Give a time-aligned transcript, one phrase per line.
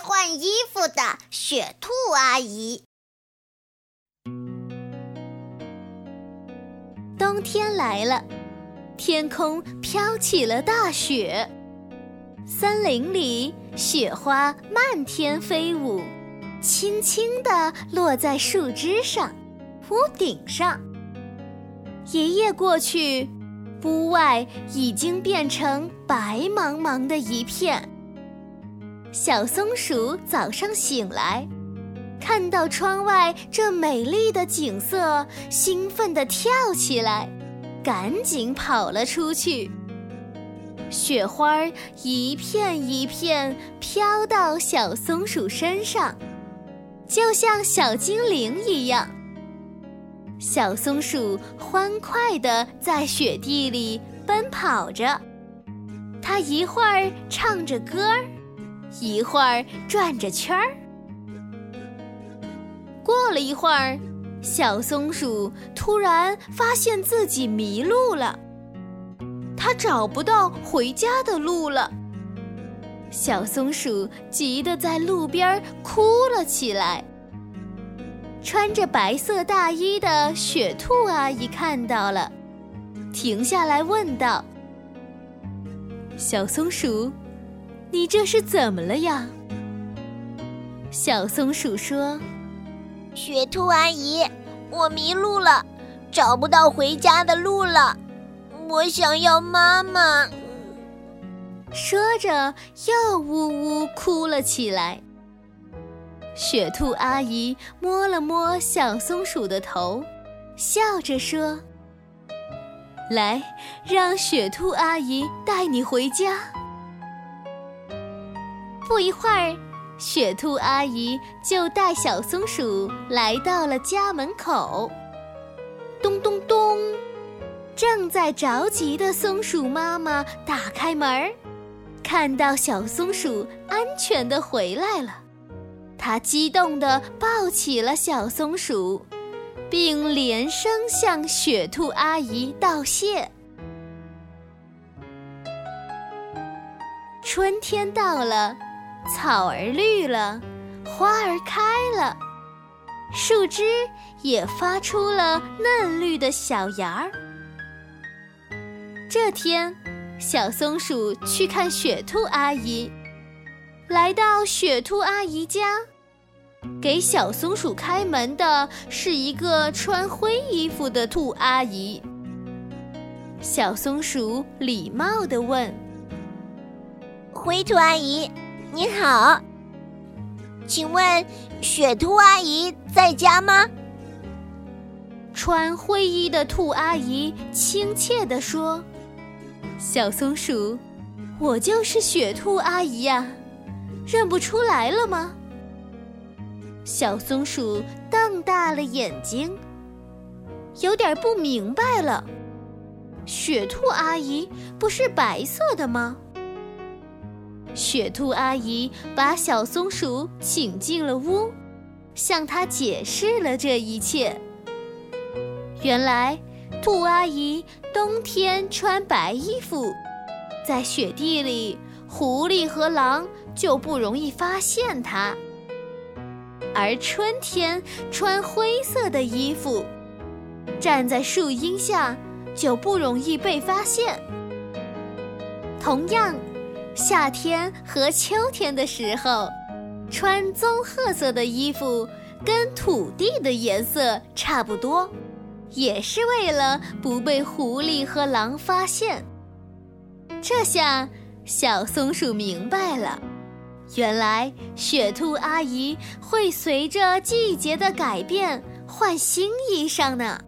[0.00, 2.82] 换衣服的雪兔阿姨。
[7.18, 8.24] 冬天来了，
[8.96, 11.48] 天空飘起了大雪，
[12.46, 16.00] 森林里雪花漫天飞舞，
[16.62, 19.34] 轻轻地落在树枝上、
[19.90, 20.80] 屋顶上。
[22.10, 23.28] 一夜过去，
[23.84, 27.88] 屋外已经变成白茫茫的一片。
[29.12, 31.46] 小松鼠早上醒来，
[32.20, 37.28] 看到窗外这美丽的景色，兴奋地跳起来，
[37.82, 39.68] 赶紧跑了出去。
[40.90, 41.64] 雪花
[42.02, 46.14] 一片一片飘到小松鼠身上，
[47.08, 49.08] 就像小精灵一样。
[50.38, 55.20] 小松鼠欢快地在雪地里奔跑着，
[56.22, 58.24] 它一会儿唱着歌儿，
[58.98, 60.74] 一会儿转着圈儿。
[63.04, 63.98] 过了一会儿，
[64.42, 68.38] 小松鼠突然发现自己迷路了，
[69.56, 71.90] 它找不到回家的路了。
[73.10, 76.02] 小松鼠急得在路边哭
[76.34, 77.04] 了起来。
[78.42, 82.30] 穿着白色大衣的雪兔阿姨看到了，
[83.12, 84.42] 停下来问道
[86.16, 87.12] ：“小松鼠，
[87.90, 89.26] 你这是怎么了呀？”
[90.90, 92.18] 小松鼠说
[93.14, 94.24] ：“雪兔阿姨，
[94.70, 95.64] 我迷路了，
[96.10, 97.96] 找不到回家的路了，
[98.68, 100.28] 我想要妈妈。”
[101.72, 102.52] 说着，
[102.88, 105.00] 又呜呜哭了起来。
[106.34, 110.02] 雪兔阿姨摸了摸小松鼠的头，
[110.56, 111.60] 笑着说
[113.10, 113.40] ：“来，
[113.84, 116.38] 让雪兔阿姨带你回家。”
[118.90, 119.56] 不一会儿，
[119.98, 124.90] 雪兔阿姨就带小松鼠来到了家门口。
[126.02, 126.76] 咚咚咚！
[127.76, 131.32] 正在着急的松鼠妈妈打开门，
[132.02, 135.14] 看到小松鼠安全的回来了。
[135.96, 139.06] 他激动地抱起了小松鼠，
[139.70, 143.30] 并连声向雪兔阿姨道谢。
[147.22, 148.56] 春天到了，
[149.08, 150.40] 草儿绿了，
[150.84, 151.60] 花儿开
[151.98, 152.16] 了，
[153.12, 153.62] 树枝
[154.22, 157.10] 也发出了嫩绿的小芽儿。
[159.08, 159.74] 这天，
[160.18, 162.90] 小松鼠去看雪兔阿姨。
[163.88, 165.78] 来到雪兔阿姨家，
[166.80, 172.00] 给小松鼠开门的是一个穿灰衣服的兔阿姨。
[173.40, 175.74] 小松鼠礼貌地问
[177.34, 178.30] ：“灰兔阿姨，
[178.72, 179.40] 你好，
[180.66, 181.26] 请问
[181.60, 183.66] 雪兔阿姨在家吗？”
[185.34, 188.82] 穿灰衣的兔阿姨亲切地说
[189.78, 190.78] ：“小松鼠，
[191.38, 193.26] 我就是雪兔阿姨呀。”
[194.06, 195.32] 认不出来了吗？
[196.84, 199.56] 小松鼠瞪大了眼睛，
[200.80, 202.24] 有点不明白了。
[203.26, 204.48] 雪兔阿姨
[204.78, 206.16] 不是白色的吗？
[207.74, 211.50] 雪兔阿姨把小松鼠请进了屋，
[212.14, 214.40] 向他解释了这一切。
[215.82, 216.38] 原来，
[216.82, 219.92] 兔阿姨冬天穿白衣服，
[220.66, 221.78] 在雪地里。
[222.12, 225.32] 狐狸和狼就不容易发现它，
[226.74, 227.80] 而春天
[228.10, 229.84] 穿灰色的衣服，
[230.80, 232.16] 站在树荫下
[232.52, 234.20] 就不容易被发现。
[235.80, 236.34] 同样，
[237.00, 239.48] 夏天和秋天的时候，
[240.10, 242.06] 穿棕褐色的衣服
[242.44, 245.10] 跟土地的颜色差不多，
[245.70, 249.24] 也是为了不被狐狸和狼发现。
[250.42, 251.08] 这下。
[251.46, 253.18] 小松鼠明白了，
[253.96, 260.38] 原来雪兔阿姨会随着季节的改变换新衣裳呢。